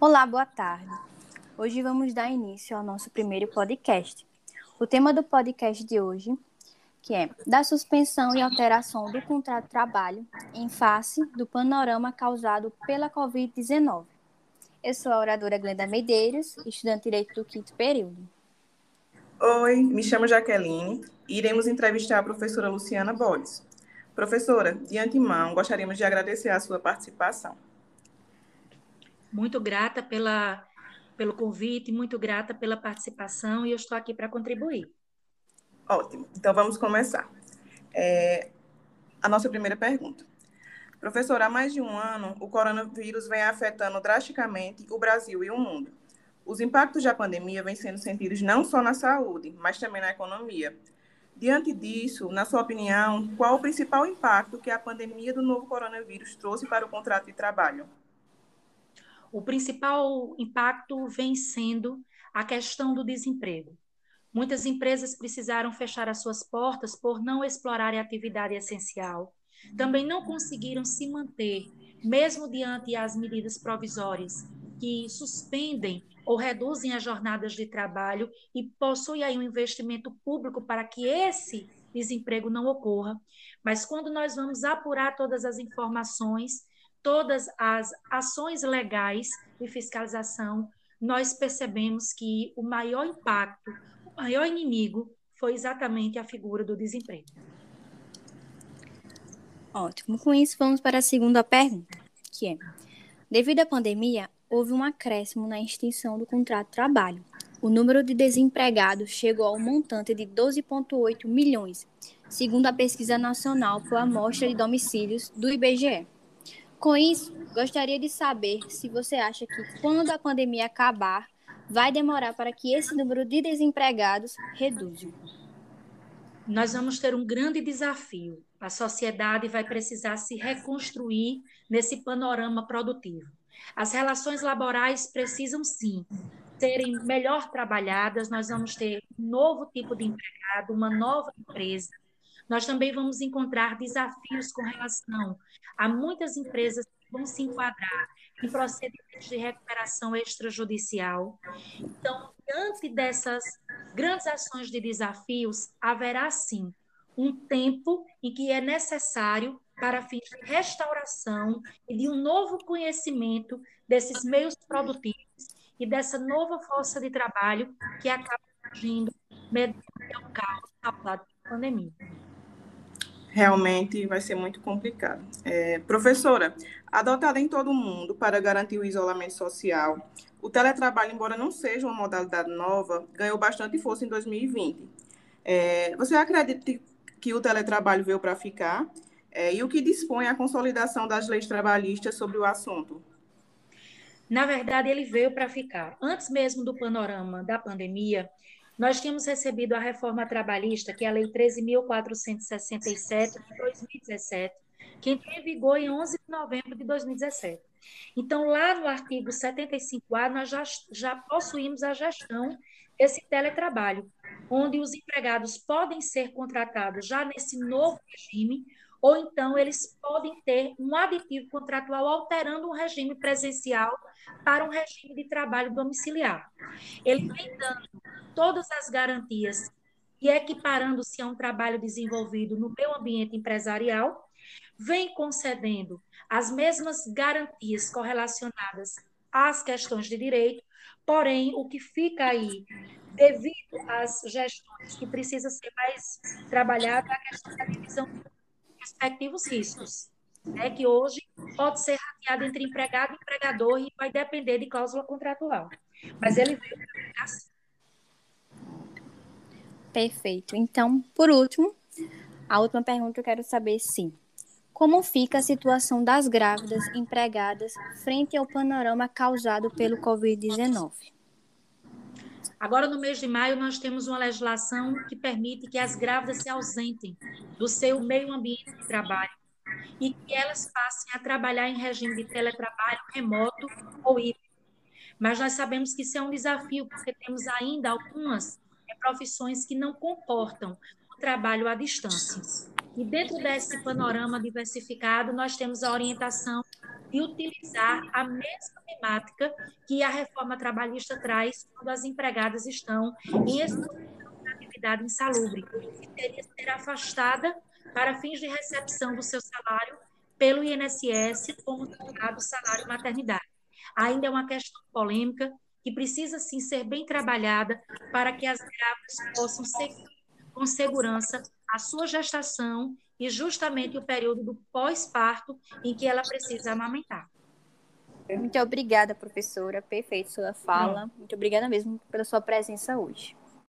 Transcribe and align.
Olá, 0.00 0.24
boa 0.24 0.46
tarde. 0.46 0.88
Hoje 1.56 1.82
vamos 1.82 2.14
dar 2.14 2.30
início 2.30 2.76
ao 2.76 2.84
nosso 2.84 3.10
primeiro 3.10 3.48
podcast. 3.48 4.24
O 4.78 4.86
tema 4.86 5.12
do 5.12 5.24
podcast 5.24 5.84
de 5.84 6.00
hoje, 6.00 6.38
que 7.02 7.12
é 7.12 7.28
da 7.44 7.64
suspensão 7.64 8.32
e 8.32 8.40
alteração 8.40 9.10
do 9.10 9.20
contrato 9.20 9.64
de 9.64 9.70
trabalho 9.70 10.24
em 10.54 10.68
face 10.68 11.26
do 11.36 11.44
panorama 11.44 12.12
causado 12.12 12.72
pela 12.86 13.10
Covid-19. 13.10 14.04
Eu 14.84 14.94
sou 14.94 15.10
a 15.10 15.18
oradora 15.18 15.58
Glenda 15.58 15.84
Medeiros, 15.84 16.56
estudante 16.64 16.98
de 16.98 17.10
Direito 17.10 17.34
do 17.34 17.44
quinto 17.44 17.72
período. 17.72 18.18
Oi, 19.40 19.82
me 19.82 20.04
chamo 20.04 20.28
Jaqueline 20.28 21.04
e 21.28 21.38
iremos 21.38 21.66
entrevistar 21.66 22.20
a 22.20 22.22
professora 22.22 22.68
Luciana 22.68 23.12
Boles. 23.12 23.66
Professora, 24.14 24.74
de 24.74 24.96
antemão, 24.96 25.54
gostaríamos 25.54 25.98
de 25.98 26.04
agradecer 26.04 26.50
a 26.50 26.60
sua 26.60 26.78
participação. 26.78 27.56
Muito 29.32 29.60
grata 29.60 30.02
pela, 30.02 30.66
pelo 31.16 31.34
convite, 31.34 31.92
muito 31.92 32.18
grata 32.18 32.54
pela 32.54 32.76
participação 32.76 33.66
e 33.66 33.70
eu 33.70 33.76
estou 33.76 33.96
aqui 33.96 34.14
para 34.14 34.28
contribuir. 34.28 34.90
Ótimo, 35.88 36.28
então 36.36 36.52
vamos 36.52 36.76
começar. 36.76 37.30
É, 37.94 38.50
a 39.22 39.28
nossa 39.28 39.48
primeira 39.48 39.76
pergunta. 39.76 40.24
Professora, 41.00 41.46
há 41.46 41.50
mais 41.50 41.72
de 41.72 41.80
um 41.80 41.96
ano, 41.96 42.34
o 42.40 42.48
coronavírus 42.48 43.28
vem 43.28 43.42
afetando 43.42 44.00
drasticamente 44.00 44.84
o 44.90 44.98
Brasil 44.98 45.44
e 45.44 45.50
o 45.50 45.56
mundo. 45.56 45.92
Os 46.44 46.60
impactos 46.60 47.04
da 47.04 47.14
pandemia 47.14 47.62
vêm 47.62 47.76
sendo 47.76 47.98
sentidos 47.98 48.42
não 48.42 48.64
só 48.64 48.82
na 48.82 48.94
saúde, 48.94 49.54
mas 49.58 49.78
também 49.78 50.00
na 50.00 50.10
economia. 50.10 50.76
Diante 51.36 51.72
disso, 51.72 52.28
na 52.30 52.44
sua 52.44 52.62
opinião, 52.62 53.28
qual 53.36 53.54
o 53.54 53.60
principal 53.60 54.04
impacto 54.06 54.58
que 54.58 54.70
a 54.70 54.78
pandemia 54.78 55.32
do 55.32 55.40
novo 55.40 55.66
coronavírus 55.66 56.34
trouxe 56.34 56.66
para 56.66 56.84
o 56.84 56.88
contrato 56.88 57.26
de 57.26 57.32
trabalho? 57.32 57.88
O 59.32 59.42
principal 59.42 60.34
impacto 60.38 61.06
vem 61.08 61.34
sendo 61.34 62.00
a 62.32 62.44
questão 62.44 62.94
do 62.94 63.04
desemprego. 63.04 63.76
Muitas 64.32 64.66
empresas 64.66 65.16
precisaram 65.16 65.72
fechar 65.72 66.08
as 66.08 66.22
suas 66.22 66.42
portas 66.42 66.94
por 66.94 67.22
não 67.22 67.42
explorarem 67.42 67.98
a 67.98 68.02
atividade 68.02 68.54
essencial. 68.54 69.34
Também 69.76 70.06
não 70.06 70.24
conseguiram 70.24 70.84
se 70.84 71.10
manter, 71.10 71.64
mesmo 72.04 72.48
diante 72.48 72.94
as 72.94 73.16
medidas 73.16 73.58
provisórias 73.58 74.46
que 74.78 75.08
suspendem 75.08 76.04
ou 76.24 76.36
reduzem 76.36 76.92
as 76.92 77.02
jornadas 77.02 77.54
de 77.54 77.66
trabalho 77.66 78.30
e 78.54 78.70
possuem 78.78 79.24
aí 79.24 79.36
um 79.36 79.42
investimento 79.42 80.12
público 80.24 80.62
para 80.62 80.84
que 80.84 81.06
esse 81.06 81.68
desemprego 81.92 82.50
não 82.50 82.66
ocorra. 82.66 83.18
Mas 83.64 83.84
quando 83.84 84.12
nós 84.12 84.36
vamos 84.36 84.62
apurar 84.62 85.16
todas 85.16 85.44
as 85.44 85.58
informações, 85.58 86.67
todas 87.02 87.46
as 87.58 87.90
ações 88.10 88.62
legais 88.62 89.28
de 89.60 89.68
fiscalização, 89.68 90.68
nós 91.00 91.34
percebemos 91.34 92.12
que 92.12 92.52
o 92.56 92.62
maior 92.62 93.06
impacto, 93.06 93.70
o 94.04 94.16
maior 94.16 94.46
inimigo 94.46 95.10
foi 95.38 95.54
exatamente 95.54 96.18
a 96.18 96.24
figura 96.24 96.64
do 96.64 96.76
desemprego. 96.76 97.26
Ótimo. 99.72 100.18
Com 100.18 100.34
isso, 100.34 100.56
vamos 100.58 100.80
para 100.80 100.98
a 100.98 101.02
segunda 101.02 101.44
pergunta, 101.44 101.98
que 102.32 102.48
é: 102.48 102.58
devido 103.30 103.60
à 103.60 103.66
pandemia, 103.66 104.28
houve 104.50 104.72
um 104.72 104.82
acréscimo 104.82 105.46
na 105.46 105.60
extensão 105.60 106.18
do 106.18 106.26
contrato 106.26 106.66
de 106.66 106.72
trabalho. 106.72 107.24
O 107.60 107.68
número 107.68 108.02
de 108.02 108.14
desempregados 108.14 109.10
chegou 109.10 109.44
ao 109.44 109.58
montante 109.58 110.14
de 110.14 110.24
12,8 110.24 111.26
milhões, 111.26 111.86
segundo 112.28 112.66
a 112.66 112.72
pesquisa 112.72 113.18
nacional 113.18 113.80
por 113.80 113.98
amostra 113.98 114.48
de 114.48 114.54
domicílios 114.54 115.30
do 115.30 115.48
IBGE. 115.48 116.06
Com 116.78 116.96
isso, 116.96 117.34
gostaria 117.52 117.98
de 117.98 118.08
saber 118.08 118.60
se 118.68 118.88
você 118.88 119.16
acha 119.16 119.46
que 119.46 119.80
quando 119.80 120.10
a 120.10 120.18
pandemia 120.18 120.66
acabar, 120.66 121.28
vai 121.68 121.90
demorar 121.90 122.34
para 122.34 122.52
que 122.52 122.74
esse 122.74 122.94
número 122.94 123.24
de 123.24 123.42
desempregados 123.42 124.34
reduza. 124.54 125.08
Nós 126.46 126.72
vamos 126.72 126.98
ter 126.98 127.14
um 127.14 127.26
grande 127.26 127.60
desafio. 127.60 128.42
A 128.60 128.70
sociedade 128.70 129.48
vai 129.48 129.64
precisar 129.64 130.16
se 130.16 130.36
reconstruir 130.36 131.42
nesse 131.68 131.98
panorama 131.98 132.66
produtivo. 132.66 133.28
As 133.76 133.92
relações 133.92 134.40
laborais 134.40 135.06
precisam 135.12 135.62
sim 135.62 136.06
serem 136.58 136.98
melhor 137.04 137.50
trabalhadas, 137.50 138.28
nós 138.28 138.48
vamos 138.48 138.74
ter 138.74 139.02
um 139.18 139.28
novo 139.28 139.66
tipo 139.66 139.94
de 139.94 140.04
empregado, 140.04 140.72
uma 140.72 140.90
nova 140.90 141.32
empresa, 141.38 141.90
nós 142.48 142.64
também 142.64 142.92
vamos 142.92 143.20
encontrar 143.20 143.76
desafios 143.76 144.50
com 144.52 144.62
relação 144.62 145.38
a 145.76 145.88
muitas 145.88 146.36
empresas 146.36 146.84
que 146.84 147.12
vão 147.12 147.26
se 147.26 147.42
enquadrar 147.42 148.08
em 148.42 148.50
procedimentos 148.50 149.28
de 149.28 149.36
recuperação 149.36 150.16
extrajudicial. 150.16 151.38
Então, 151.78 152.32
diante 152.46 152.88
dessas 152.88 153.44
grandes 153.94 154.26
ações 154.26 154.70
de 154.70 154.80
desafios, 154.80 155.70
haverá 155.80 156.30
sim 156.30 156.72
um 157.16 157.34
tempo 157.46 158.06
em 158.22 158.32
que 158.32 158.50
é 158.50 158.60
necessário 158.60 159.60
para 159.74 160.02
fins 160.02 160.28
de 160.28 160.46
restauração 160.46 161.60
e 161.88 161.96
de 161.96 162.08
um 162.08 162.16
novo 162.16 162.58
conhecimento 162.64 163.60
desses 163.88 164.24
meios 164.24 164.54
produtivos 164.54 165.48
e 165.78 165.86
dessa 165.86 166.18
nova 166.18 166.60
força 166.62 167.00
de 167.00 167.10
trabalho 167.10 167.74
que 168.00 168.08
acaba 168.08 168.42
surgindo 168.66 169.12
mediante 169.50 169.86
o 170.16 170.32
caos 170.32 170.70
causado 170.80 171.24
pela 171.42 171.54
pandemia 171.56 171.92
realmente 173.30 174.06
vai 174.06 174.20
ser 174.20 174.34
muito 174.34 174.60
complicado. 174.60 175.22
É, 175.44 175.78
professora, 175.80 176.54
adotado 176.90 177.38
em 177.38 177.48
todo 177.48 177.70
o 177.70 177.74
mundo 177.74 178.14
para 178.14 178.40
garantir 178.40 178.78
o 178.78 178.84
isolamento 178.84 179.34
social, 179.34 180.10
o 180.40 180.48
teletrabalho, 180.48 181.12
embora 181.12 181.36
não 181.36 181.50
seja 181.50 181.86
uma 181.86 181.94
modalidade 181.94 182.50
nova, 182.50 183.04
ganhou 183.14 183.36
bastante 183.38 183.78
força 183.78 184.04
em 184.04 184.08
2020. 184.08 184.88
É, 185.44 185.96
você 185.96 186.14
acredita 186.14 186.80
que 187.20 187.34
o 187.34 187.40
teletrabalho 187.40 188.04
veio 188.04 188.20
para 188.20 188.36
ficar? 188.36 188.86
É, 189.30 189.54
e 189.54 189.62
o 189.62 189.68
que 189.68 189.80
dispõe 189.80 190.26
a 190.26 190.34
consolidação 190.34 191.06
das 191.06 191.28
leis 191.28 191.46
trabalhistas 191.46 192.14
sobre 192.14 192.38
o 192.38 192.44
assunto? 192.44 193.02
Na 194.28 194.44
verdade, 194.44 194.88
ele 194.88 195.04
veio 195.04 195.32
para 195.32 195.48
ficar. 195.48 195.96
Antes 196.02 196.28
mesmo 196.28 196.64
do 196.64 196.74
panorama 196.74 197.42
da 197.42 197.58
pandemia, 197.58 198.28
nós 198.78 199.00
tínhamos 199.00 199.26
recebido 199.26 199.74
a 199.74 199.80
reforma 199.80 200.26
trabalhista, 200.26 200.94
que 200.94 201.04
é 201.04 201.08
a 201.08 201.12
Lei 201.12 201.24
13.467 201.24 203.32
de 203.32 203.56
2017, 203.56 204.54
que 205.00 205.10
entrou 205.10 205.34
em 205.34 205.42
vigor 205.42 205.78
em 205.78 205.90
11 205.90 206.16
de 206.16 206.30
novembro 206.30 206.76
de 206.76 206.84
2017. 206.84 207.60
Então, 208.16 208.46
lá 208.46 208.74
no 208.74 208.86
artigo 208.86 209.28
75A, 209.30 210.30
nós 210.30 210.48
já, 210.48 210.62
já 210.92 211.16
possuímos 211.16 211.82
a 211.82 211.92
gestão 211.92 212.56
desse 212.98 213.20
teletrabalho, 213.28 214.10
onde 214.50 214.78
os 214.78 214.94
empregados 214.94 215.58
podem 215.58 216.00
ser 216.00 216.32
contratados 216.32 217.06
já 217.06 217.22
nesse 217.24 217.58
novo 217.58 218.00
regime, 218.06 218.64
ou 219.00 219.16
então 219.16 219.56
eles 219.56 219.96
podem 220.00 220.40
ter 220.42 220.74
um 220.78 220.94
aditivo 220.96 221.48
contratual 221.50 222.06
alterando 222.06 222.68
um 222.68 222.72
regime 222.72 223.14
presencial 223.14 223.96
para 224.44 224.64
um 224.64 224.68
regime 224.68 225.14
de 225.14 225.28
trabalho 225.28 225.74
domiciliar. 225.74 226.50
Ele 227.04 227.28
vem 227.32 227.56
dando 227.56 227.88
todas 228.34 228.70
as 228.72 228.88
garantias 228.88 229.70
e 230.20 230.28
equiparando-se 230.28 231.22
a 231.22 231.26
um 231.26 231.34
trabalho 231.34 231.80
desenvolvido 231.80 232.58
no 232.58 232.72
meu 232.76 232.96
ambiente 232.96 233.36
empresarial, 233.36 234.28
vem 234.76 235.14
concedendo 235.14 236.02
as 236.28 236.50
mesmas 236.50 237.06
garantias 237.06 237.90
correlacionadas 237.90 238.96
às 239.30 239.62
questões 239.62 240.08
de 240.08 240.18
direito, 240.18 240.62
porém, 241.06 241.54
o 241.54 241.68
que 241.68 241.78
fica 241.78 242.26
aí, 242.26 242.64
devido 243.14 243.88
às 243.88 244.20
gestões 244.26 244.96
que 244.98 245.06
precisa 245.06 245.48
ser 245.50 245.72
mais 245.76 246.20
trabalhada, 246.48 247.08
é 247.08 247.14
a 247.14 247.20
questão 247.20 247.56
da 247.56 247.64
divisão 247.64 248.08
respectivos 248.88 249.46
riscos, 249.46 250.08
né, 250.44 250.70
que 250.70 250.86
hoje 250.86 251.22
pode 251.56 251.82
ser 251.82 251.96
rateado 251.96 252.44
entre 252.44 252.64
empregado 252.64 253.12
e 253.12 253.16
empregador 253.16 253.78
e 253.80 253.92
vai 253.96 254.10
depender 254.10 254.58
de 254.58 254.66
cláusula 254.66 255.04
contratual. 255.04 255.68
Mas 256.20 256.36
ele 256.36 256.56
veio 256.56 256.76
para 256.76 257.24
Perfeito. 259.92 260.54
Então, 260.54 261.02
por 261.14 261.30
último, 261.30 261.74
a 262.48 262.60
última 262.60 262.82
pergunta 262.82 263.18
eu 263.18 263.24
quero 263.24 263.42
saber 263.42 263.78
sim. 263.80 264.12
Como 264.72 265.02
fica 265.02 265.38
a 265.38 265.42
situação 265.42 266.04
das 266.04 266.28
grávidas 266.28 266.86
empregadas 266.94 267.72
frente 268.04 268.36
ao 268.36 268.46
panorama 268.46 269.08
causado 269.08 269.70
pelo 269.70 269.96
Covid-19? 269.96 270.92
Agora, 272.60 272.88
no 272.88 272.98
mês 272.98 273.20
de 273.20 273.26
maio, 273.26 273.56
nós 273.56 273.78
temos 273.78 274.08
uma 274.08 274.18
legislação 274.18 274.94
que 275.08 275.14
permite 275.14 275.68
que 275.68 275.78
as 275.78 275.94
grávidas 275.94 276.42
se 276.42 276.48
ausentem 276.48 277.16
do 277.56 277.68
seu 277.68 278.00
meio 278.00 278.32
ambiente 278.32 278.72
de 278.72 278.86
trabalho 278.86 279.30
e 280.00 280.12
que 280.12 280.34
elas 280.34 280.70
passem 280.72 281.12
a 281.14 281.18
trabalhar 281.18 281.68
em 281.68 281.78
regime 281.78 282.16
de 282.16 282.24
teletrabalho 282.24 283.00
remoto 283.14 283.66
ou 284.02 284.18
híbrido. 284.18 284.48
Mas 285.18 285.38
nós 285.38 285.52
sabemos 285.52 285.94
que 285.94 286.02
isso 286.02 286.18
é 286.18 286.22
um 286.22 286.30
desafio, 286.30 286.86
porque 286.86 287.12
temos 287.12 287.46
ainda 287.46 287.90
algumas 287.90 288.60
profissões 289.00 289.64
que 289.64 289.74
não 289.74 289.92
comportam 289.92 290.76
o 291.10 291.20
trabalho 291.20 291.68
à 291.68 291.74
distância. 291.74 292.42
E 292.96 293.04
dentro 293.04 293.36
desse 293.36 293.82
panorama 293.84 294.40
diversificado, 294.40 295.32
nós 295.32 295.56
temos 295.56 295.84
a 295.84 295.92
orientação 295.92 296.62
de 297.10 297.20
utilizar 297.20 298.02
a 298.12 298.24
mesma 298.24 298.82
temática 298.86 299.54
que 299.86 300.02
a 300.02 300.08
reforma 300.08 300.56
trabalhista 300.56 301.18
traz 301.20 301.68
quando 301.74 301.88
as 301.88 302.04
empregadas 302.04 302.66
estão 302.66 303.14
em 303.46 303.62
atividade 304.50 305.04
insalubre, 305.04 305.62
que 305.62 306.08
teria 306.08 306.42
que 306.42 306.42
ser 306.42 306.70
afastada 306.70 307.54
para 307.92 308.20
fins 308.20 308.40
de 308.40 308.46
recepção 308.46 309.14
do 309.14 309.22
seu 309.22 309.40
salário 309.40 309.96
pelo 310.36 310.62
INSS 310.62 311.56
como 311.64 311.86
chamado 311.86 312.40
salário 312.40 312.86
maternidade. 312.86 313.48
Ainda 313.96 314.26
é 314.26 314.30
uma 314.30 314.46
questão 314.46 314.80
polêmica 314.92 315.52
que 315.82 315.92
precisa 315.92 316.38
sim 316.38 316.60
ser 316.60 316.84
bem 316.84 317.04
trabalhada 317.06 317.82
para 318.12 318.32
que 318.32 318.46
as 318.46 318.58
grávidas 318.58 319.34
possam 319.34 319.64
seguir 319.64 320.08
com 320.52 320.66
segurança 320.66 321.42
a 321.70 321.78
sua 321.78 322.06
gestação 322.06 322.96
e 323.18 323.28
justamente 323.28 323.96
o 323.98 324.02
período 324.02 324.42
do 324.42 324.54
pós-parto 324.72 325.58
em 325.84 325.94
que 325.94 326.06
ela 326.06 326.22
precisa 326.22 326.72
amamentar. 326.72 327.28
Muito 328.36 328.58
obrigada, 328.58 329.14
professora. 329.14 329.80
Perfeito 329.80 330.30
sua 330.30 330.52
fala. 330.52 331.10
Muito 331.16 331.34
obrigada 331.34 331.68
mesmo 331.68 331.98
pela 332.10 332.24
sua 332.24 332.40
presença 332.40 332.98
hoje. 332.98 333.34